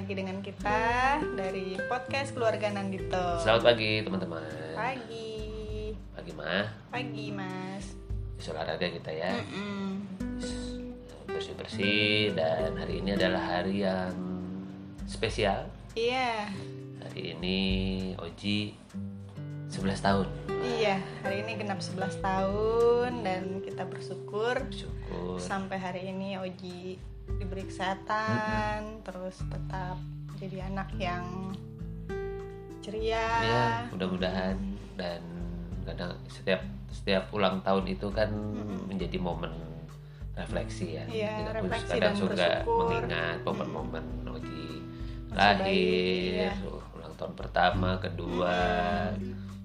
[0.00, 0.80] lagi dengan kita
[1.36, 3.36] dari podcast keluarga Nandito.
[3.36, 4.72] Selamat pagi teman-teman.
[4.72, 7.84] Pagi, Pagi mah, pagi mas.
[8.32, 9.28] habis olahraga kita ya.
[9.36, 10.00] Mm-mm.
[11.28, 14.16] Bersih-bersih dan hari ini adalah hari yang
[15.04, 15.68] spesial.
[15.92, 16.48] Iya,
[17.04, 17.58] Hari ini
[18.16, 18.72] Oji
[19.68, 20.26] 11 tahun.
[20.80, 20.96] iya.
[21.20, 25.36] Hari ini genap 11 tahun dan kita bersyukur Syukur.
[25.36, 26.96] sampai hari ini Oji
[27.38, 29.96] diberi kesehatan, terus tetap
[30.40, 31.54] jadi anak yang
[32.80, 33.26] ceria.
[33.44, 34.56] Ya, mudah-mudahan
[34.96, 35.20] dan
[35.84, 38.32] kadang setiap setiap ulang tahun itu kan
[38.88, 39.52] menjadi momen
[40.34, 41.04] refleksi ya.
[41.06, 42.76] Kita pun refleksi kadang bersyukur.
[42.88, 44.04] mengingat momen-momen
[45.30, 46.52] Masih lahir, iya.
[46.90, 48.58] ulang tahun pertama, kedua,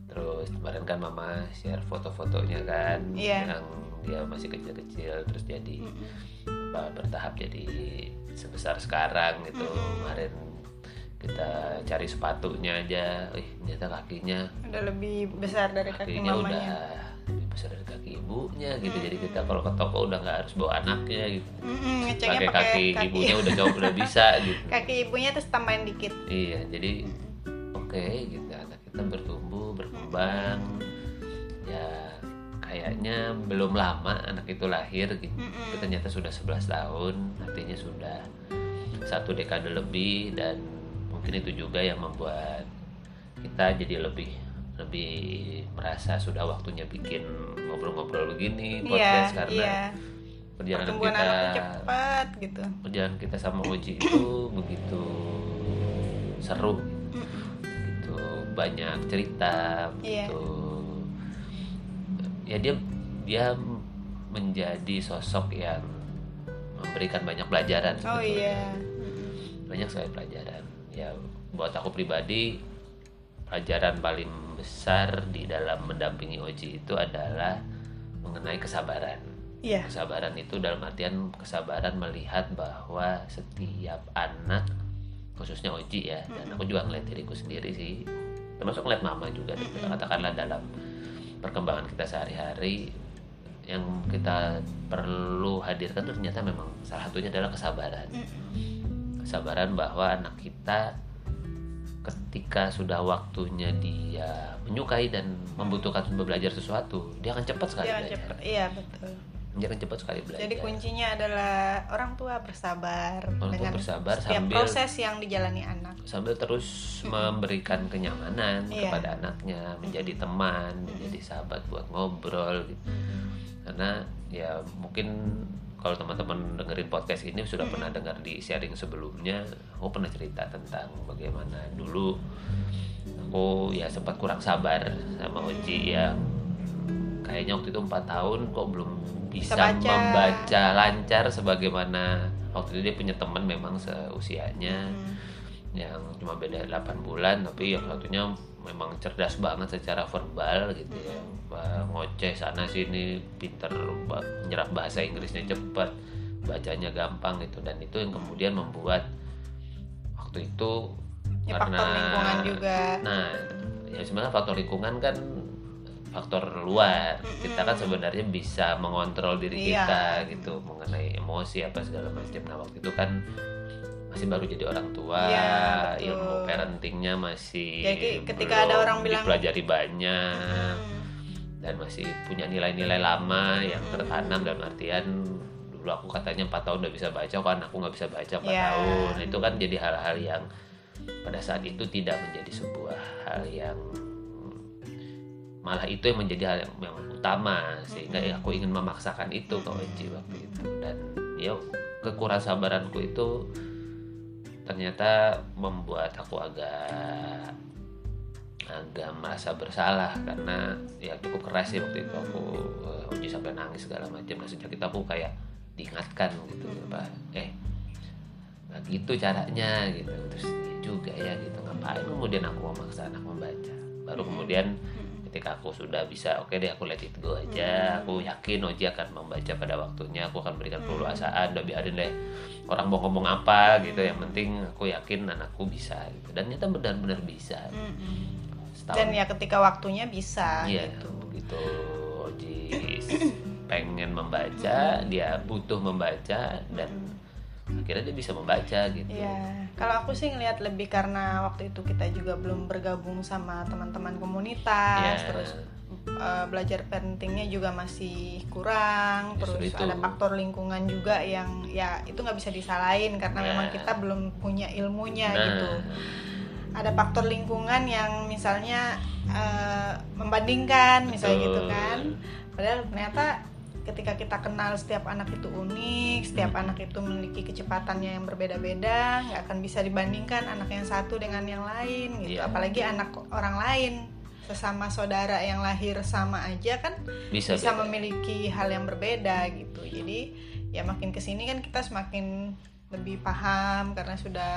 [0.06, 3.58] terus kemarin kan mama share foto-fotonya kan Iya.
[3.58, 3.66] yang
[4.06, 5.82] dia masih kecil-kecil terus jadi
[6.92, 7.66] bertahap jadi
[8.34, 9.64] sebesar sekarang gitu.
[9.66, 10.34] Kemarin
[11.16, 11.50] kita
[11.82, 16.78] cari sepatunya aja, ih ternyata kakinya Udah lebih besar dari kaki kakinya udah mamanya.
[17.26, 18.98] lebih besar dari kaki ibunya gitu.
[19.00, 21.50] Jadi kita kalau ke toko udah nggak harus bawa anaknya gitu.
[22.06, 24.62] Ngeceknya pakai pakai kaki, ibunya udah jauh udah bisa gitu.
[24.68, 26.14] Kaki ibunya terus tambahin dikit.
[26.30, 26.92] iya jadi
[27.74, 28.50] oke gitu.
[28.52, 30.62] Anak kita bertumbuh berkembang.
[31.66, 31.90] Ya
[32.76, 38.20] kayaknya belum lama anak itu lahir gitu Tapi ternyata sudah 11 tahun artinya sudah
[39.08, 40.60] satu dekade lebih dan
[41.08, 42.68] mungkin itu juga yang membuat
[43.40, 44.28] kita jadi lebih
[44.76, 45.14] lebih
[45.72, 47.24] merasa sudah waktunya bikin
[47.64, 49.80] ngobrol-ngobrol begini Iya, podcast karena iya.
[50.56, 52.64] perjalanan Pertumbuhan kita cepat gitu.
[52.84, 55.04] perjalanan kita sama Oji itu begitu
[56.44, 56.76] seru
[57.64, 58.16] gitu
[58.52, 60.28] banyak cerita Iya.
[60.28, 60.44] begitu
[62.46, 62.74] ya dia
[63.26, 63.46] dia
[64.30, 65.82] menjadi sosok yang
[66.76, 68.54] memberikan banyak pelajaran Oh sebetulnya.
[68.54, 68.62] iya.
[69.66, 71.10] banyak sekali pelajaran ya
[71.52, 72.62] buat aku pribadi
[73.44, 77.58] pelajaran paling besar di dalam mendampingi Oji itu adalah
[78.22, 79.20] mengenai kesabaran
[79.60, 79.82] Iya.
[79.90, 84.62] kesabaran itu dalam artian kesabaran melihat bahwa setiap anak
[85.34, 88.06] khususnya Oji ya dan aku juga ngeliat diriku sendiri sih
[88.56, 89.82] termasuk ngeliat mama juga gitu.
[89.82, 90.62] katakanlah dalam
[91.44, 92.92] perkembangan kita sehari-hari
[93.66, 98.08] yang kita perlu hadirkan itu ternyata memang salah satunya adalah kesabaran
[99.26, 100.94] kesabaran bahwa anak kita
[102.06, 108.20] ketika sudah waktunya dia menyukai dan membutuhkan belajar sesuatu dia akan cepat sekali Jangan belajar
[108.22, 108.38] cepet.
[108.46, 109.14] Iya betul.
[109.56, 110.44] Cepat sekali belajar.
[110.44, 111.56] Jadi kuncinya adalah
[111.88, 115.96] orang tua bersabar Orang tua dengan bersabar setiap sambil- proses yang dijalani anak.
[116.04, 116.68] sambil terus
[117.04, 118.92] memberikan kenyamanan Iya.
[118.92, 122.92] kepada anaknya menjadi teman menjadi sahabat buat ngobrol gitu.
[123.64, 125.08] Karena ya mungkin
[125.76, 129.46] kalau teman-teman dengerin podcast ini sudah pernah dengar di sharing sebelumnya
[129.76, 132.18] aku pernah cerita tentang bagaimana dulu
[133.22, 134.82] aku ya sempat kurang sabar
[135.16, 136.18] sama Oji yang
[137.22, 138.90] kayaknya waktu itu empat tahun kok belum
[139.36, 139.76] bisa, baca.
[139.84, 144.88] membaca lancar sebagaimana waktu itu dia punya teman memang seusianya
[145.76, 148.24] yang cuma beda 8 bulan tapi yang satunya
[148.64, 153.70] memang cerdas banget secara verbal gitu ya Bah, ngoceh sana sini pinter
[154.10, 155.92] menyerap bahasa Inggrisnya cepat
[156.42, 159.06] bacanya gampang gitu dan itu yang kemudian membuat
[160.16, 160.90] waktu itu
[161.46, 162.80] Ya, faktor lingkungan juga.
[163.06, 163.30] nah
[163.86, 165.14] ya sebenarnya faktor lingkungan kan
[166.16, 169.84] faktor luar kita kan sebenarnya bisa mengontrol diri Iya.
[169.84, 173.20] kita gitu mengenai emosi apa segala macam nah waktu itu kan
[174.08, 176.08] masih baru jadi orang tua betul.
[176.08, 180.76] ilmu parentingnya masih Jadi ketika belum ada orang bilang- dipelajari banyak
[181.60, 185.06] dan masih punya nilai-nilai lama yang tertanam dalam artian
[185.70, 188.66] dulu aku katanya empat tahun udah bisa baca kok anakku nggak bisa baca empat Iya.
[188.72, 190.44] tahun Nah, itu kan jadi hal-hal yang
[191.22, 193.76] pada saat itu tidak menjadi sebuah hal yang
[195.66, 199.70] malah itu yang menjadi hal yang, yang utama sehingga ya aku ingin memaksakan itu ke
[199.74, 200.62] Oji waktu itu.
[200.78, 200.96] Dan
[201.42, 201.58] ya
[202.06, 203.50] kekurangan sabaranku itu
[204.70, 207.50] ternyata membuat aku agak
[208.66, 212.42] agak merasa bersalah karena ya cukup keras sih waktu itu aku
[212.86, 214.38] eh, Oji sampai nangis segala macam.
[214.38, 215.34] Nah sejak itu aku kayak
[215.74, 217.50] diingatkan gitu apa eh
[218.70, 220.14] nggak gitu caranya gitu.
[220.30, 221.58] Terus ya juga ya gitu.
[221.58, 223.76] Ngapain kemudian aku memaksa anak membaca?
[224.06, 224.78] Baru kemudian
[225.36, 228.00] ketika aku sudah bisa oke deh aku let it go aja.
[228.00, 230.32] Aku yakin Oji akan membaca pada waktunya.
[230.32, 232.08] Aku akan berikan peluasaan udah biarin deh
[232.72, 234.00] orang mau ngomong apa gitu.
[234.00, 236.32] Yang penting aku yakin anakku bisa gitu.
[236.32, 237.60] dan ternyata benar-benar bisa.
[238.72, 238.96] Setahun.
[238.96, 241.12] Dan ya ketika waktunya bisa Iya, gitu.
[241.28, 241.60] begitu
[242.32, 242.64] Oji.
[243.68, 246.92] Pengen membaca, dia butuh membaca dan
[247.66, 252.06] akhirnya dia bisa membaca gitu Iya, kalau aku sih ngelihat lebih karena waktu itu kita
[252.14, 255.28] juga belum bergabung sama teman-teman komunitas, Ya.
[255.34, 255.50] terus
[256.06, 259.82] eh, belajar parentingnya juga masih kurang, Justru terus itu.
[259.82, 263.48] ada faktor lingkungan juga yang ya itu nggak bisa disalahin karena Ya.
[263.54, 265.68] memang kita belum punya ilmunya nah gitu.
[266.76, 271.50] Ada faktor lingkungan yang misalnya eh, membandingkan, misalnya betul.
[271.50, 271.98] gitu kan.
[272.54, 273.26] Padahal ternyata
[273.86, 276.62] ketika kita kenal setiap anak itu unik, setiap Hmm.
[276.68, 281.62] anak itu memiliki kecepatannya yang berbeda-beda, nggak akan bisa dibandingkan anak yang satu dengan yang
[281.62, 282.42] lain gitu.
[282.42, 282.50] Iya.
[282.50, 283.94] Apalagi anak orang lain
[284.46, 286.94] sesama saudara yang lahir sama aja kan
[287.30, 287.82] bisa, bisa beda.
[287.82, 289.82] memiliki hal yang berbeda gitu.
[289.82, 290.20] Jadi
[290.70, 292.54] ya makin ke sini kan kita semakin
[292.90, 294.54] lebih paham karena sudah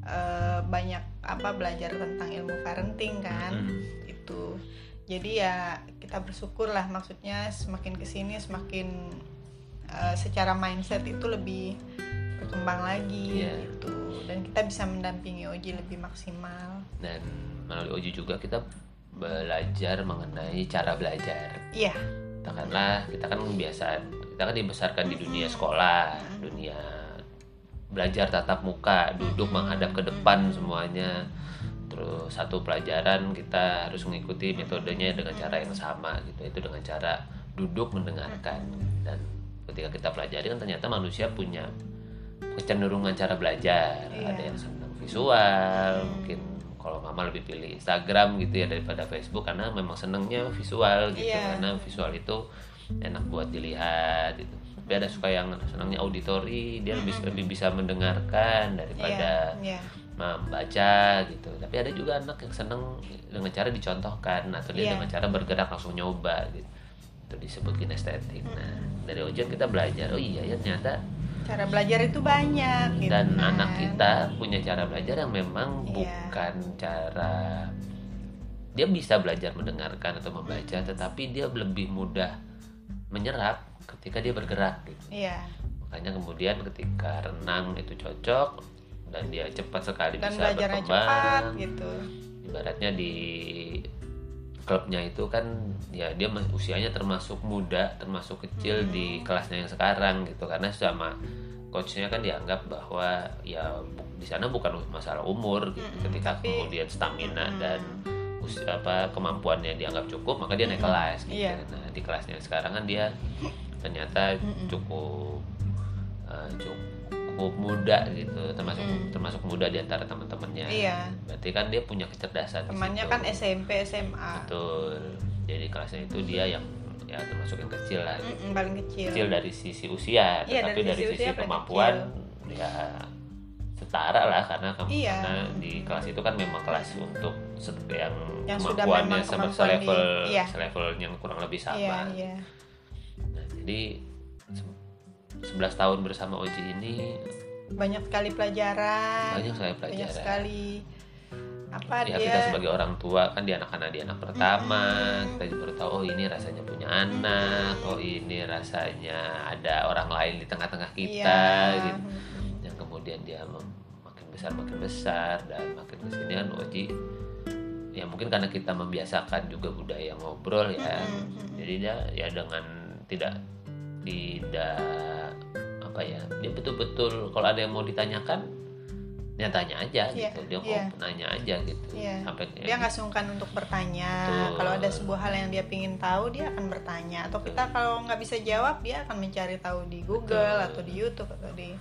[0.00, 4.08] eh, banyak apa belajar tentang ilmu parenting kan Mm.
[4.08, 4.56] itu
[5.10, 5.56] jadi ya
[5.98, 9.10] kita bersyukur lah maksudnya semakin ke sini semakin
[9.90, 11.74] eh, secara mindset itu lebih
[12.38, 13.66] berkembang lagi Iya.
[13.66, 13.90] gitu.
[14.30, 16.86] Dan kita bisa mendampingi Oji lebih maksimal.
[17.02, 17.18] Dan
[17.66, 18.62] melalui Oji juga kita
[19.10, 21.58] belajar mengenai cara belajar.
[21.74, 21.90] Iya.
[22.46, 24.02] Katakanlah kita kan kebiasaan
[24.32, 26.78] kita kan dibesarkan di dunia sekolah dunia
[27.92, 31.26] belajar tatap muka duduk menghadap ke depan semuanya
[32.00, 36.48] terus satu pelajaran kita harus mengikuti metodenya dengan cara yang sama gitu.
[36.48, 37.20] Itu dengan cara
[37.52, 38.64] duduk mendengarkan.
[39.04, 39.20] Dan
[39.68, 41.68] ketika kita pelajari kan ternyata manusia punya
[42.56, 44.08] kecenderungan cara belajar.
[44.16, 44.32] Iya.
[44.32, 46.40] ada yang senang visual mungkin
[46.80, 51.28] kalau mama lebih pilih Instagram gitu ya daripada Facebook karena memang senangnya visual gitu.
[51.28, 51.60] Iya.
[51.60, 52.36] karena visual itu
[52.96, 54.56] enak buat dilihat gitu.
[54.56, 60.92] Tapi ada suka yang senangnya auditori dia lebih lebih bisa mendengarkan daripada iya iya membaca
[61.24, 62.82] gitu tapi ada juga anak yang seneng
[63.26, 64.92] dengan cara dicontohkan atau dia Iya.
[64.94, 66.68] dengan cara bergerak langsung nyoba gitu
[67.24, 68.76] itu disebut kinestetik nah
[69.06, 71.00] dari ujian kita belajar oh iya ya ternyata
[71.40, 73.54] cara belajar itu banyak gitu dan kan.
[73.56, 75.94] anak kita punya cara belajar yang memang Iya.
[76.28, 77.34] bukan cara
[78.70, 82.38] dia bisa belajar mendengarkan atau membaca tetapi dia lebih mudah
[83.10, 85.42] menyerap ketika dia bergerak gitu iya
[85.82, 88.62] makanya kemudian ketika renang itu cocok
[89.10, 91.90] dan dia cepat sekali dan bisa berkembang cepat gitu
[92.46, 93.12] ibaratnya di
[94.62, 95.42] klubnya itu kan
[95.90, 98.92] ya dia usianya termasuk muda termasuk kecil Hmm.
[98.94, 101.18] di kelasnya yang sekarang gitu karena sama
[101.70, 103.78] coachnya kan dianggap bahwa ya
[104.18, 105.86] di sana bukan masalah umur gitu.
[105.86, 107.58] Mm-mm, ketika tapi- kemudian stamina Mm-mm.
[107.58, 107.80] dan
[108.42, 111.54] usia apa kemampuannya dianggap cukup maka dia naik Mm-mm, kelas gitu iya.
[111.70, 113.04] nah di kelasnya yang sekarang kan dia
[113.78, 114.66] ternyata Mm-mm.
[114.66, 115.38] cukup
[116.26, 116.78] eh, cukup
[117.50, 119.08] muda gitu termasuk Mm-mm.
[119.08, 121.08] termasuk muda di antara teman-temannya Iya.
[121.24, 125.00] berarti kan dia punya kecerdasan temannya kan SMP SMA betul
[125.46, 126.64] jadi kelasnya itu dia yang
[127.06, 128.38] ya termasuk yang kecil lah gitu.
[128.38, 131.94] Mm-mm, paling kecil kecil dari sisi usia Iya, tetapi dari dari, sisi kemampuan
[132.46, 132.70] ya
[133.74, 135.16] setara lah karena kamu Iya.
[135.16, 137.34] karena di kelas itu kan memang kelas untuk
[137.88, 138.14] yang,
[138.44, 140.44] Yang kemampuannya sama kemampuan di- selevel iya.
[140.46, 142.34] selevel yang kurang lebih sama iya iya
[143.20, 143.80] Nah, jadi
[145.42, 147.16] 11 tahun bersama Oji ini.
[147.70, 149.38] Banyak sekali pelajaran.
[149.38, 150.10] Banyak banyak pelajaran.
[150.12, 150.82] sekali
[151.70, 152.26] apa ya dia?
[152.26, 154.82] kita sebagai orang tua kan di anak-anak di anak pertama
[155.30, 160.34] kita juga baru tahu oh ini rasanya punya anak oh ini rasanya ada orang lain
[160.42, 161.38] di tengah-tengah kita
[161.70, 161.86] Iya.
[161.86, 162.00] gitu
[162.66, 163.46] yang kemudian dia
[164.02, 166.84] makin besar makin besar dan makin ke sini kan Oji
[167.94, 170.98] ya mungkin karena kita membiasakan juga budaya ngobrol ya.
[170.98, 171.54] Mm-mm.
[171.54, 172.66] jadi dia ya dengan
[173.06, 173.38] tidak
[174.02, 174.76] tidak
[175.80, 178.60] apa ya dia betul-betul kalau ada yang mau ditanyakan
[179.40, 180.84] dia tanya aja Iya, gitu dia mau iya.
[181.00, 182.16] nanya aja gitu Iya.
[182.28, 184.52] sampai dia nggak sungkan untuk bertanya Betul.
[184.60, 188.20] kalau ada sebuah hal yang dia pingin tahu dia akan bertanya atau kita kalau nggak
[188.20, 190.68] bisa jawab dia akan mencari tahu di Google Betul.
[190.68, 191.72] atau di YouTube atau di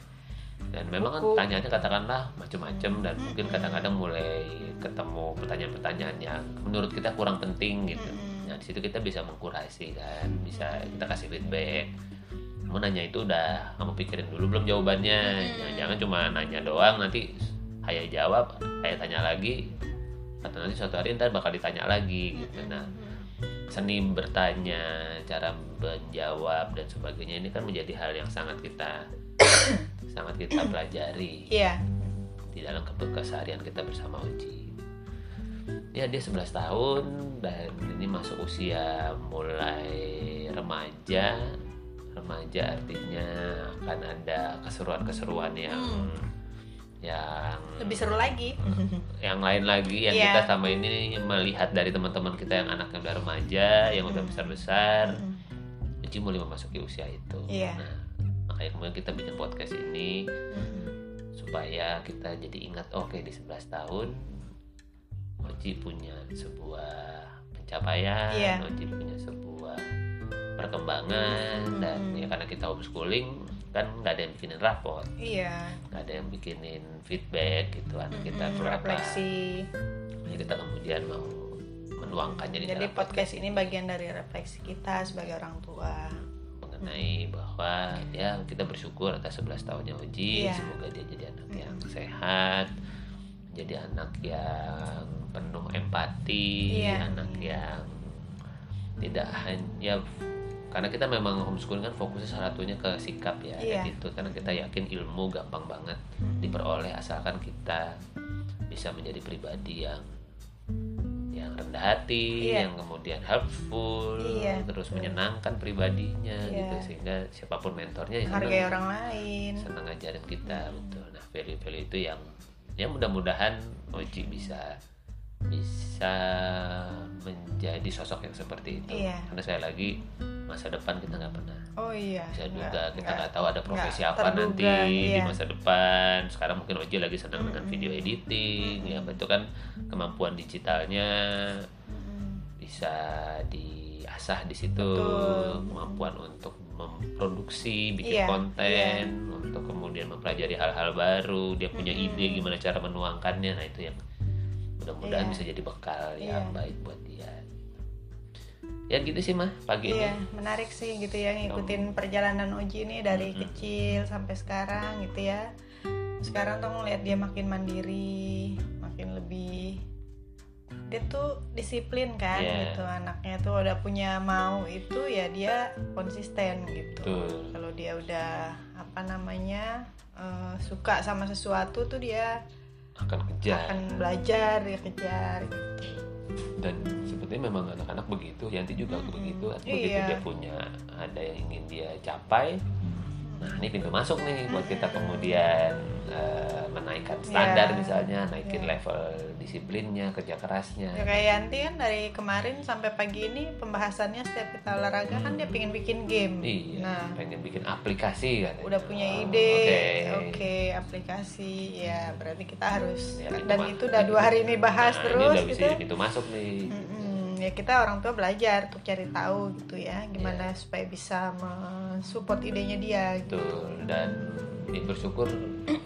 [0.69, 4.43] dan memang kan tanyanya katakanlah macam-macam dan mungkin kadang-kadang mulai
[4.79, 8.28] ketemu pertanyaan-pertanyaan yang menurut kita kurang penting gitu Mm-mm.
[8.59, 11.87] Di situ kita bisa mengkurasi kan bisa kita kasih feedback.
[12.67, 15.21] Kamu nanya itu udah kamu pikirin dulu belum jawabannya.
[15.57, 17.33] Nah, jangan cuma nanya doang nanti
[17.81, 19.65] saya jawab saya tanya lagi
[20.45, 22.61] atau nanti suatu hari ntar bakal ditanya lagi gitu.
[22.69, 22.85] Nah
[23.69, 24.81] seni bertanya
[25.29, 29.05] cara menjawab dan sebagainya ini kan menjadi hal yang sangat kita
[30.15, 31.47] sangat kita pelajari.
[31.47, 31.79] Iya.
[32.49, 34.58] Di dalam ke- keseharian kita bersama Uji.
[35.89, 37.03] Ya dia 11 tahun
[37.41, 39.89] dan ini masuk usia mulai
[40.47, 41.33] remaja.
[42.13, 43.27] Remaja artinya
[43.79, 46.13] akan ada keseruan-keseruan yang Hmm.
[46.99, 48.59] yang lebih seru lagi
[49.23, 50.35] yang lain lagi yang Iya.
[50.35, 54.27] kita sama ini melihat dari teman-teman kita yang anaknya udah remaja, yang udah Hmm.
[54.27, 55.15] besar-besar.
[55.15, 56.03] Mm-mm.
[56.03, 57.39] Uji mulai memasuki usia itu.
[57.47, 57.71] Iya.
[57.79, 57.95] Nah,
[58.45, 60.85] makanya kemudian kita bikin podcast ini Mm-mm.
[61.33, 64.11] supaya kita jadi ingat oke di 11 tahun
[65.49, 68.55] Oji punya sebuah pencapaian Iya.
[68.63, 69.77] Oji punya sebuah
[70.55, 71.79] perkembangan Mm-mm.
[71.79, 73.27] dan ya karena kita homeschooling
[73.69, 75.55] kan nggak ada yang bikinin raport iya.
[75.87, 78.77] Nggak ada yang bikinin feedback gitu anak kita Mm-mm, perlu apa.
[78.81, 79.63] refleksi.
[80.25, 81.25] Ya kita kemudian mau
[81.99, 86.09] menuangkannya di jadi podcast ini bagian dari refleksi kita sebagai orang tua.
[86.59, 87.73] Mengenai bahwa
[88.09, 90.43] ya kita bersyukur atas 11 tahunnya Oji.
[90.43, 90.53] Iya.
[90.55, 92.67] semoga dia jadi anak yang sehat
[93.59, 97.11] jadi anak yang penuh empati Iya.
[97.11, 97.83] anak yang
[98.99, 99.95] tidak hanya
[100.69, 103.89] karena kita memang homeschooling kan fokusnya salah satunya ke sikap ya Iya.
[103.89, 105.97] itu karena kita yakin ilmu gampang banget
[106.39, 107.97] diperoleh asalkan kita
[108.69, 109.97] bisa menjadi pribadi yang
[111.33, 112.67] yang rendah hati, Iya.
[112.67, 116.67] yang kemudian helpful, Iya, terus menyenangkan pribadinya Iya.
[116.67, 121.05] gitu sehingga siapa pun mentornya ya orang lain senang ngajarin kita betul.
[121.15, 122.19] Nah value-value itu yang
[122.79, 123.59] ya mudah-mudahan
[123.91, 124.79] Oji bisa
[125.51, 126.15] bisa
[127.23, 129.03] menjadi sosok yang seperti itu.
[129.03, 129.19] Iya.
[129.27, 129.99] Karena saya lagi
[130.49, 134.33] masa depan kita nggak pernah oh iya bisa juga kita nggak- tahu ada profesi apa
[134.33, 135.21] terduga, nanti di iya.
[135.21, 137.73] masa depan sekarang mungkin Oji lagi senang dengan Mm-mm.
[137.77, 139.45] video editing ya itu kan
[139.87, 141.07] kemampuan digitalnya
[141.85, 142.41] Mm-mm.
[142.57, 142.91] bisa
[143.47, 145.69] diasah di situ Betul.
[145.69, 152.15] kemampuan untuk memproduksi bikin Iya, konten untuk kemudian mempelajari hal-hal baru dia punya Mm-mm.
[152.15, 153.97] ide gimana cara menuangkannya nah itu yang
[154.79, 155.31] mudah-mudahan Iya.
[155.35, 156.39] bisa jadi bekal Iya.
[156.39, 157.27] yang baik buat dia
[158.89, 163.05] ya gitu sih mah pagi Iya, ini menarik sih gitu ya ngikutin perjalanan Oji ini
[163.05, 163.41] dari Mm-mm.
[163.45, 165.53] kecil sampai sekarang gitu ya.
[166.19, 169.79] Sekarang tuh ngeliat dia makin mandiri, makin lebih
[170.89, 172.73] dia tuh disiplin kan Iya.
[172.73, 177.05] gitu anaknya tuh udah punya mau itu ya dia konsisten gitu.
[177.05, 177.53] Betul.
[177.53, 178.29] Kalau dia udah
[178.73, 182.41] apa namanya eh, suka sama sesuatu tuh dia
[182.97, 186.03] akan kejar akan belajar dia kejar gitu.
[186.59, 186.75] dan
[187.07, 189.15] sebetulnya memang anak-anak begitu Yanti juga Mm-mm.
[189.15, 190.07] begitu begitu Iya.
[190.09, 190.55] dia punya
[190.91, 192.59] ada yang ingin dia capai
[193.39, 195.71] nah ini pintu masuk nih buat kita kemudian
[196.05, 197.77] eh, menaikkan standar Iya.
[197.77, 198.69] misalnya naikin Iya.
[198.73, 198.99] level
[199.39, 204.69] disiplinnya kerja kerasnya Ya kayak Yanti kan dari kemarin sampai pagi ini pembahasannya setiap kita
[204.73, 206.41] olahraga kan dia pengen bikin game.
[206.41, 209.79] iya Nah, pengen bikin aplikasi kan udah punya Oh, ide, oke
[210.27, 214.93] oke aplikasi, ya berarti kita harus Ya, pintu dan itu udah dua hari ini bahas
[214.93, 215.65] Nah, terus ini udah bisa gitu.
[215.65, 217.08] jadi pintu masuk nih Mm-mm.
[217.39, 220.59] Ya kita orang tua belajar untuk cari tahu gitu ya, gimana Iya.
[220.59, 223.05] supaya bisa mensupport idenya dia.
[223.23, 223.39] Gitu.
[223.39, 224.09] Betul dan
[224.85, 225.25] bersyukur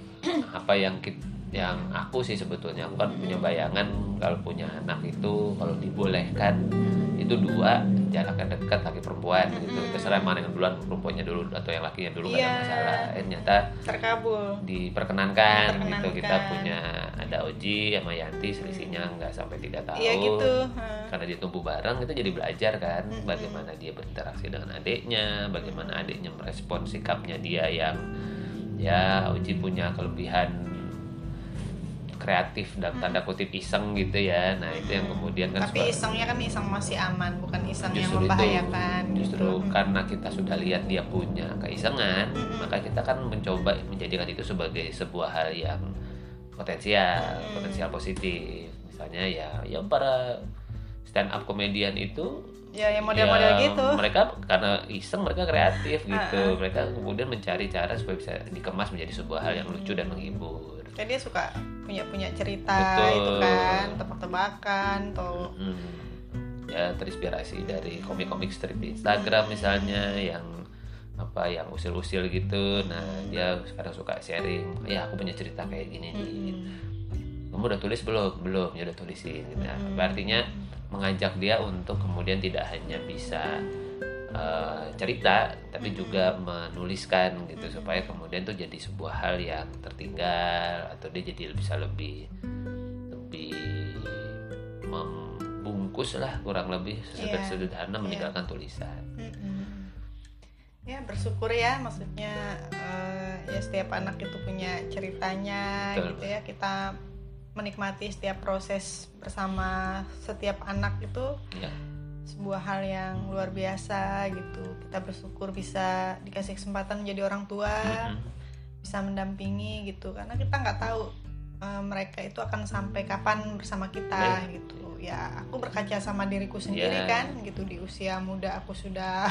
[0.60, 1.22] apa yang kit-
[1.54, 3.86] yang aku sih sebetulnya aku kan punya bayangan
[4.18, 6.66] kalau punya anak itu kalau dibolehkan
[7.14, 7.78] itu dua
[8.10, 12.28] jaraknya dekat laki perempuan gitu terserah mana yang duluan perempuannya dulu atau yang lakinya dulu
[12.28, 12.50] ada Iya.
[12.52, 14.44] masalah eh, ternyata Terkabul.
[14.64, 16.14] diperkenankan, gitu Diperkenankan.
[16.14, 16.80] kita punya
[17.16, 20.54] ada Oji sama Yanti selisihnya nggak sampai tiga tahun Iya gitu.
[21.08, 23.24] Karena dia tumbuh bareng kita jadi belajar kan Mm-mm.
[23.24, 27.96] bagaimana dia berinteraksi dengan adiknya bagaimana adiknya merespon sikapnya dia yang
[28.76, 30.50] ya Uji punya kelebihan
[32.24, 36.26] kreatif dalam tanda kutip iseng gitu ya nah itu yang kemudian kan Tapi suka- isengnya
[36.26, 39.04] kan iseng masih aman, bukan iseng yang justru itu membahayakan.
[39.14, 39.70] justru gitu.
[39.70, 42.58] karena kita sudah lihat dia punya keisengan Mm-mm.
[42.58, 45.82] maka kita kan mencoba menjadikan itu sebagai sebuah hal yang
[46.52, 47.54] potensial Mm.
[47.54, 50.38] potensial positif misalnya ya ya para
[51.04, 53.86] stand up komedian itu ya yang model-model ya, gitu.
[53.94, 56.56] mereka karena iseng mereka kreatif gitu Ah, ah.
[56.56, 61.06] mereka kemudian mencari cara supaya bisa dikemas menjadi sebuah hal yang lucu dan menghibur Jadi
[61.08, 63.12] dia suka punya punya cerita Betul.
[63.14, 65.92] itu kan, tebak-tebakan atau Hmm.
[66.66, 70.42] ya terinspirasi dari komik-komik strip di Instagram misalnya yang
[71.14, 76.10] apa yang usil-usil gitu nah dia sekarang suka sharing ya aku punya cerita kayak gini
[76.10, 77.52] nih Mm-mm.
[77.54, 79.62] kamu udah tulis belum belum ya udah tulisin gitu.
[79.62, 80.00] Nah, Hmm.
[80.00, 80.42] artinya
[80.90, 83.62] mengajak dia untuk kemudian tidak hanya bisa
[84.34, 91.08] eh, cerita tapi juga menuliskan gitu supaya kemudian tuh jadi sebuah hal yang tertinggal atau
[91.10, 92.26] dia jadi bisa lebih
[93.14, 93.54] lebih
[94.84, 97.46] membungkus lah kurang lebih Iya.
[97.46, 98.02] sederhana Iya.
[98.02, 99.02] meninggalkan tulisan.
[100.84, 106.10] Ya bersyukur ya maksudnya eh, ya setiap anak itu punya ceritanya Betul.
[106.12, 106.40] gitu ya.
[106.44, 106.74] Kita
[107.54, 111.38] menikmati setiap proses bersama setiap anak itu.
[111.56, 111.72] Ya
[112.24, 114.64] sebuah hal yang luar biasa gitu.
[114.88, 118.24] Kita bersyukur bisa dikasih kesempatan menjadi orang tua Mm-mm.
[118.80, 120.16] bisa mendampingi gitu.
[120.16, 121.12] Karena kita nggak tahu
[121.60, 124.96] eh, mereka itu akan sampai kapan bersama kita gitu.
[125.04, 127.12] Ya aku berkaca sama diriku sendiri Iya.
[127.12, 127.68] kan gitu.
[127.68, 129.28] Di usia muda aku sudah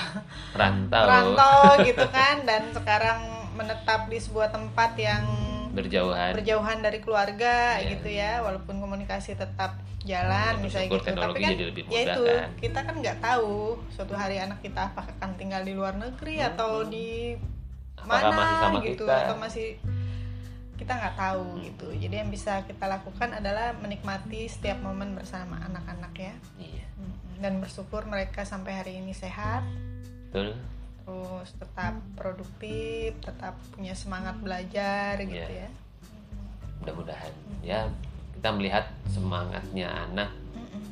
[0.52, 1.04] rantau.
[1.08, 2.44] merantau gitu kan.
[2.44, 3.24] Dan sekarang
[3.56, 5.24] menetap di sebuah tempat yang
[5.72, 6.32] berjauhan.
[6.36, 7.88] Berjauhan dari keluarga Iya.
[7.96, 8.32] gitu ya.
[8.44, 11.08] Walaupun komunikasi tetap jalan Ya, misalnya gitu.
[11.14, 12.48] Tapi kan jadi lebih ya mudah, itu kan?
[12.58, 16.84] kita kan nggak tahu suatu hari anak kita apakah akan tinggal di luar negeri atau
[16.84, 17.38] di
[17.96, 19.14] Apakah mana masih sama gitu kita?
[19.14, 19.68] atau masih
[20.74, 21.86] kita nggak tahu gitu.
[21.94, 26.34] Jadi yang bisa kita lakukan adalah menikmati setiap momen bersama anak-anak ya.
[26.58, 26.84] Iya.
[26.98, 29.62] Mm, dan bersyukur mereka sampai hari ini sehat.
[30.34, 30.58] Betul
[31.02, 35.66] terus tetap produktif tetap punya semangat belajar gitu Iya.
[35.66, 35.70] ya
[36.78, 37.80] mudah-mudahan ya
[38.32, 40.82] kita melihat semangatnya anak Mm-mm.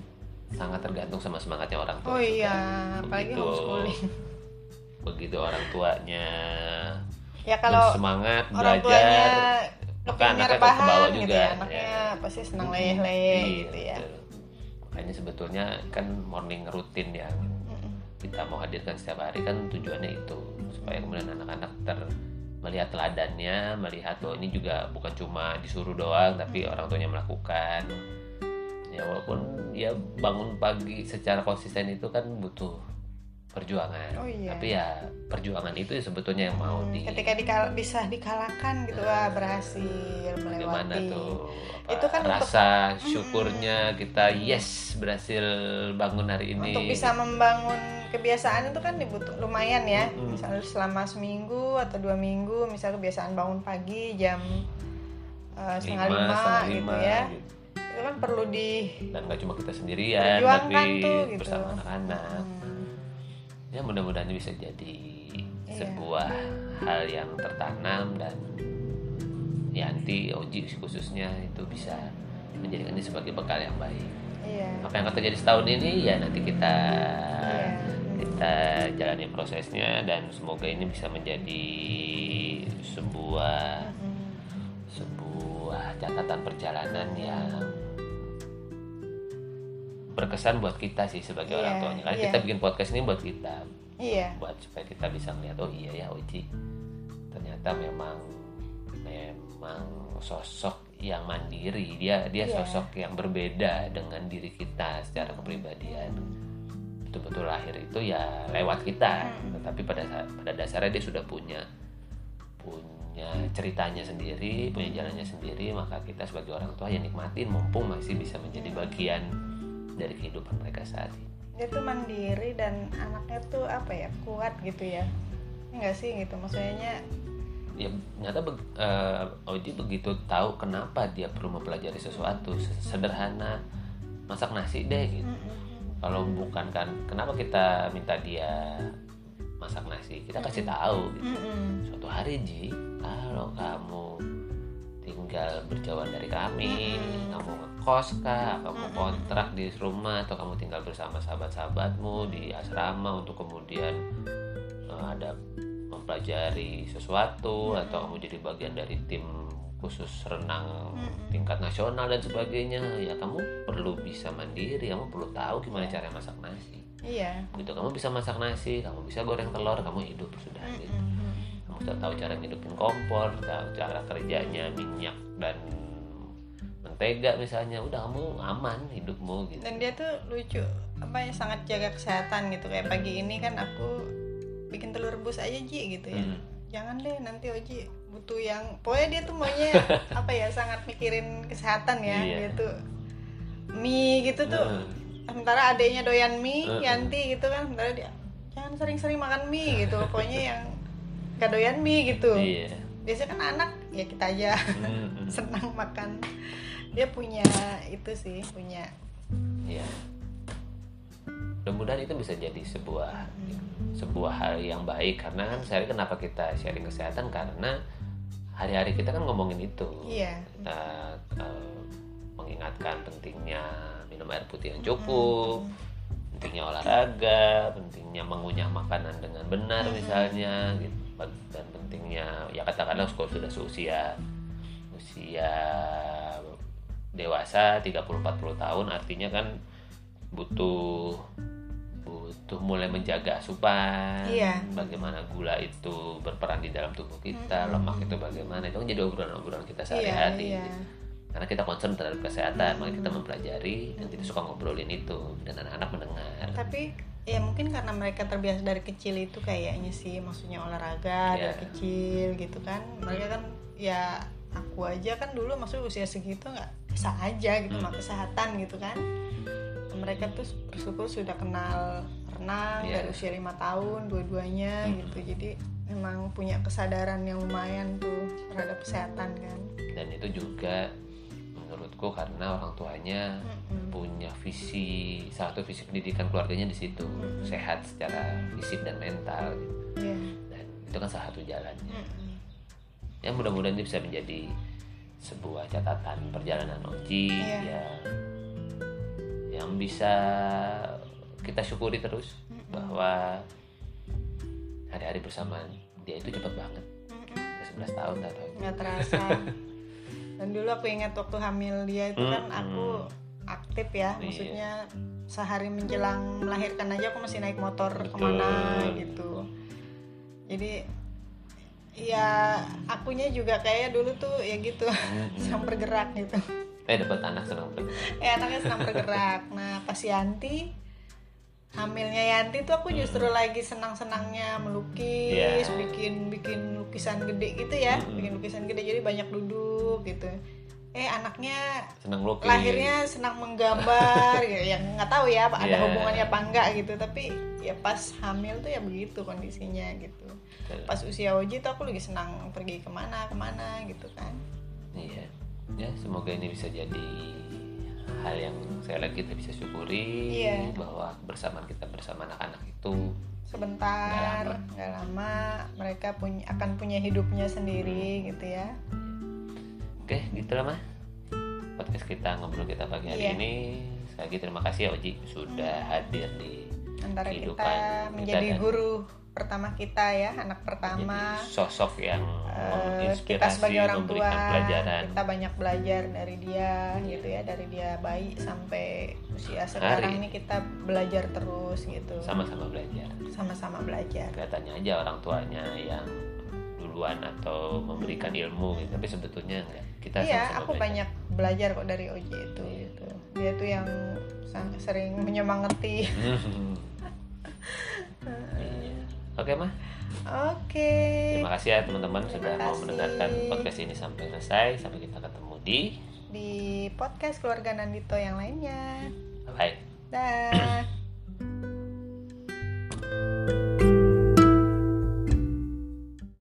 [0.53, 2.27] sangat tergantung sama semangatnya orang tua oh juga.
[2.29, 2.57] iya
[2.99, 4.01] apalagi Begitu- homeschooling
[5.01, 6.27] begitu orang tuanya
[7.43, 9.31] ya kalau semangat orang belajar
[10.01, 11.89] maka anaknya ke rebahan bawah gitu juga ya anaknya
[12.19, 14.19] pasti senang leyeh-leyeh Iya, gitu ya betul.
[14.83, 17.50] makanya sebetulnya kan morning rutin yang Mm-mm.
[18.21, 20.39] Kita mau hadirkan setiap hari kan tujuannya itu
[20.71, 21.99] supaya kemudian anak-anak ter
[22.61, 26.71] melihat teladannya melihat bahwa ini juga bukan cuma disuruh doang tapi Hmm.
[26.71, 27.83] orang tuanya melakukan.
[28.91, 29.39] Ya walaupun
[29.73, 32.77] ya bangun pagi secara konsisten itu kan butuh
[33.49, 34.15] perjuangan.
[34.15, 34.53] Oh iya.
[34.53, 34.87] tapi ya
[35.27, 39.91] perjuangan itu ya sebetulnya yang mau Hmm, di ketika dikal- bisa dikalahkan gitu wah berhasil
[40.37, 41.11] bagaimana melewati.
[41.11, 41.35] tuh
[41.83, 42.67] apa, Itu kan untuk- rasa
[43.01, 45.43] syukurnya kita yes berhasil
[45.95, 50.35] bangun hari ini untuk bisa membangun kebiasaan itu kan dibutuh lumayan ya Mm-mm.
[50.35, 54.43] misalnya selama seminggu atau dua minggu misalnya kebiasaan bangun pagi jam
[55.55, 57.49] eh, setengah Lima, lima, setengah gitu lima, ya gitu.
[57.81, 58.71] itu kan perlu di
[59.11, 61.39] dan gak cuma kita sendirian tapi tuh, gitu.
[61.39, 62.87] bersama anak-anak Hmm,
[63.71, 64.99] ya mudah-mudahan bisa jadi
[65.71, 65.87] Iya.
[65.87, 66.29] sebuah
[66.83, 68.35] hal yang tertanam dan
[69.71, 71.95] ya nanti Oji khususnya itu bisa
[72.59, 74.11] menjadikan ini sebagai bekal yang baik
[74.43, 76.75] iya apa yang akan terjadi setahun ini ya nanti kita
[77.41, 77.71] Iya.
[78.41, 81.65] Kita jalani prosesnya dan semoga ini bisa menjadi
[82.97, 83.85] sebuah
[84.97, 87.53] sebuah catatan perjalanan yang
[90.17, 92.03] berkesan buat kita sih sebagai Iya, orang tuanya.
[92.09, 92.25] Karena iya.
[92.33, 93.57] kita bikin podcast ini buat kita.
[94.01, 94.33] Iya.
[94.41, 96.41] Buat supaya kita bisa melihat oh iya ya Oji.
[97.37, 98.17] Ternyata memang
[99.05, 99.85] memang
[100.17, 102.01] sosok yang mandiri.
[102.01, 102.65] Dia dia Iya.
[102.65, 106.49] sosok yang berbeda dengan diri kita secara kepribadian
[107.11, 109.27] betul-betul lahir itu ya lewat kita.
[109.27, 109.59] Hmm.
[109.59, 111.59] tetapi pada pada dasarnya dia sudah punya
[112.57, 118.15] punya ceritanya sendiri punya jalannya sendiri maka kita sebagai orang tua ya nikmatin mumpung masih
[118.15, 119.27] bisa menjadi bagian
[119.99, 121.29] dari kehidupan mereka saat ini.
[121.59, 125.05] Dia tuh mandiri dan anaknya tuh apa ya kuat gitu ya.
[125.77, 126.33] Enggak sih gitu?
[126.41, 127.05] Maksudnya
[127.77, 133.61] ya ternyata beg- eh, Oji begitu tahu kenapa dia perlu mempelajari sesuatu Se- sederhana
[134.25, 135.29] masak nasi deh gitu.
[135.29, 135.59] Mm-mm.
[136.01, 138.81] Kalau bukan kan kenapa kita minta dia
[139.61, 141.37] masak nasi kita kasih tahu gitu.
[141.37, 141.85] Mm-mm.
[141.93, 142.73] suatu hari Ji
[143.05, 144.07] kalau kamu
[145.05, 147.37] tinggal berjauhan dari kami Mm-mm.
[147.37, 153.37] kamu ngekos kah kamu kontrak di rumah atau kamu tinggal bersama sahabat-sahabatmu di asrama untuk
[153.45, 153.93] kemudian
[154.89, 155.37] eh, ada
[155.93, 157.83] mempelajari sesuatu Mm-mm.
[157.85, 159.25] atau kamu jadi bagian dari tim
[159.81, 160.93] khusus renang
[161.29, 162.81] tingkat nasional dan sebagainya.
[163.01, 165.93] Ya kamu perlu bisa mandiri kamu perlu tahu gimana Iya.
[165.97, 166.79] cara masak nasi.
[167.01, 167.33] Iya.
[167.57, 170.93] Gitu kamu bisa masak nasi kamu bisa goreng telur kamu hidup sudah gitu.
[170.93, 171.33] Mm-mm.
[171.65, 175.57] kamu sudah tahu cara ngidupin kompor tahu cara kerjanya minyak dan
[176.81, 177.81] mentega misalnya.
[177.81, 179.63] Udah kamu aman hidupmu gitu.
[179.65, 180.61] Dan dia tuh lucu
[181.01, 182.69] apa ya sangat jaga kesehatan gitu.
[182.69, 184.05] Kayak pagi ini kan aku
[184.69, 186.23] bikin telur rebus aja Ji gitu ya.
[186.23, 186.39] Hmm.
[186.71, 189.71] jangan deh nanti Oji butuh yang pokoknya dia tuh maunya
[190.19, 192.37] apa ya sangat mikirin kesehatan ya Iya.
[192.37, 192.73] dia tuh
[193.73, 194.83] mie gitu tuh Heeh.
[195.25, 196.83] sementara adanya doyan mie Heeh.
[196.83, 198.11] Yanti gitu kan sementara dia
[198.51, 200.63] jangan sering-sering makan mie gitu pokoknya yang
[201.39, 205.25] gak doyan mie gitu iya biasanya kan anak ya kita aja Mm-mm.
[205.35, 206.19] senang makan
[206.91, 207.47] dia punya
[207.87, 208.85] itu sih punya
[209.63, 209.87] Iya.
[211.63, 213.15] Mudah-mudahan itu bisa jadi sebuah
[213.93, 217.79] sebuah hal yang baik karena kan saya kenapa kita sharing kesehatan karena
[218.55, 219.89] hari-hari kita kan ngomongin itu.
[220.07, 220.79] iya Kita
[221.39, 221.81] eh,
[222.37, 223.63] mengingatkan pentingnya
[224.11, 225.65] minum air putih yang cukup,
[226.37, 229.97] pentingnya olahraga, pentingnya mengunyah makanan dengan benar Hmm.
[229.97, 230.99] misalnya gitu.
[231.53, 234.17] Dan pentingnya ya katakanlah kalau sudah seusia
[234.97, 235.53] usia
[237.13, 239.47] dewasa 30-40 tahun artinya kan
[240.31, 241.19] butuh
[242.51, 244.59] butuh mulai menjaga asupan Iya.
[244.75, 247.79] bagaimana gula itu berperan di dalam tubuh kita Mm-mm.
[247.79, 250.67] lemak itu bagaimana itu kan jadi obrolan-obrolan kita iya sehari-hari iya
[251.31, 255.89] karena kita concern terhadap kesehatan makanya kita mempelajari dan kita suka ngobrolin itu dan anak-anak
[255.95, 256.91] mendengar tapi
[257.23, 261.55] ya mungkin karena mereka terbiasa dari kecil itu kayaknya sih maksudnya olahraga Iya.
[261.55, 263.43] dari kecil gitu kan mereka kan
[263.79, 264.19] ya
[264.51, 267.87] aku aja kan dulu maksudnya usia segitu nggak bisa aja gitu Hmm.
[267.87, 268.99] mah kesehatan gitu kan
[269.93, 272.03] mereka tuh bersyukur sudah kenal
[272.41, 272.97] renang Iya.
[272.97, 274.97] dari usia lima tahun dua-duanya Hmm.
[274.99, 275.51] gitu jadi
[275.87, 279.59] memang punya kesadaran yang lumayan tuh terhadap kesehatan kan
[279.93, 280.89] dan itu juga
[281.53, 283.91] menurutku karena orang tuanya Mm-mm.
[283.91, 284.87] punya visi
[285.29, 287.43] satu visi pendidikan keluarganya di situ Mm-mm.
[287.43, 289.75] sehat secara fisik dan mental gitu.
[290.01, 290.15] Iya.
[290.49, 292.33] dan itu kan salah satu jalannya Mm-mm.
[293.21, 294.49] ya mudah-mudahan ini bisa menjadi
[295.21, 297.61] sebuah catatan perjalanan Oji Iya.
[297.69, 297.93] yang
[299.53, 300.15] yang bisa
[301.51, 302.39] kita syukuri terus
[302.71, 303.43] bahwa
[304.89, 305.59] hari-hari bersama
[306.03, 306.85] dia itu cepat banget.
[307.11, 309.19] Udah 11 tahun atau nggak terasa.
[310.39, 313.05] Dan dulu aku ingat waktu hamil dia itu kan aku
[313.45, 314.23] aktif ya Iya.
[314.23, 314.71] maksudnya
[315.27, 318.15] sehari menjelang melahirkan aja aku masih naik motor Betul.
[318.15, 318.51] ke mana
[318.95, 319.31] gitu.
[320.47, 320.73] Jadi
[321.93, 324.87] ya akunya juga kayak dulu tuh ya gitu
[325.37, 326.39] senang bergerak gitu.
[326.89, 329.43] Eh dapat anak senang banget eh anaknya senang bergerak.
[329.53, 330.57] Nah pas Yanti
[331.71, 335.33] hamilnya Yanti tuh aku justru lagi senang-senangnya melukis
[335.65, 335.71] Iya.
[335.79, 338.17] bikin bikin lukisan gede gitu ya Mm-mm.
[338.17, 338.83] bikin lukisan gede.
[338.85, 340.27] Jadi banyak duduk gitu.
[340.91, 342.45] Eh anaknya senang lukis.
[342.45, 345.79] lahirnya senang menggambar gitu yang nggak tahu ya ada Iya.
[345.81, 346.93] hubungannya apa enggak gitu.
[346.97, 347.23] Tapi
[347.61, 350.27] ya pas hamil tuh ya begitu kondisinya gitu.
[350.85, 354.35] Pas usia Oji tuh aku lagi senang pergi ke mana ke mana gitu kan.
[354.93, 355.23] Iya.
[355.79, 357.07] Ya semoga ini bisa jadi
[358.21, 360.73] hal yang saya lagi kita bisa syukuri Iya.
[360.73, 363.13] bahwa bersamaan kita bersama anak-anak itu
[363.45, 365.01] sebentar Nggak lama.
[365.03, 365.35] lama
[365.77, 368.69] mereka punya akan punya hidupnya sendiri gitu ya
[370.01, 370.81] oke gitu lah mah
[371.75, 373.33] podcast kita ngobrol kita pagi hari Iya.
[373.35, 373.53] ini
[374.07, 376.53] sekali lagi terima kasih ya Oji sudah hadir di
[377.01, 378.93] antara Kehidupan kita kita menjadi dan- guru
[379.31, 385.23] pertama kita ya anak pertama jadi sosok yang menginspirasi kita sebagai orang tua pelajaran kita
[385.25, 386.75] banyak belajar dari dia
[387.07, 390.19] gitu ya dari dia bayi sampai usia sekarang Hari.
[390.19, 396.05] ini kita belajar terus gitu sama-sama belajar sama-sama belajar kelihatannya aja orang tuanya yang
[396.83, 398.91] duluan atau memberikan ilmu gitu.
[398.99, 400.83] tapi sebetulnya enggak kita iya sama-sama aku belajar.
[400.83, 402.79] banyak belajar kok dari Oji itu Iya.
[402.83, 403.07] gitu.
[403.39, 403.87] dia tuh yang
[404.83, 406.11] sering menyemangati
[409.41, 409.73] Oke mah,
[410.53, 410.93] oke
[411.41, 412.81] terima kasih ya teman-teman sudah mau kasih.
[412.85, 414.69] mendengarkan podcast ini sampai selesai.
[414.85, 415.81] Sampai kita ketemu di
[416.29, 416.51] di
[416.95, 419.09] podcast keluarga Nandito yang lainnya
[419.49, 419.75] bye.
[420.13, 421.00] dah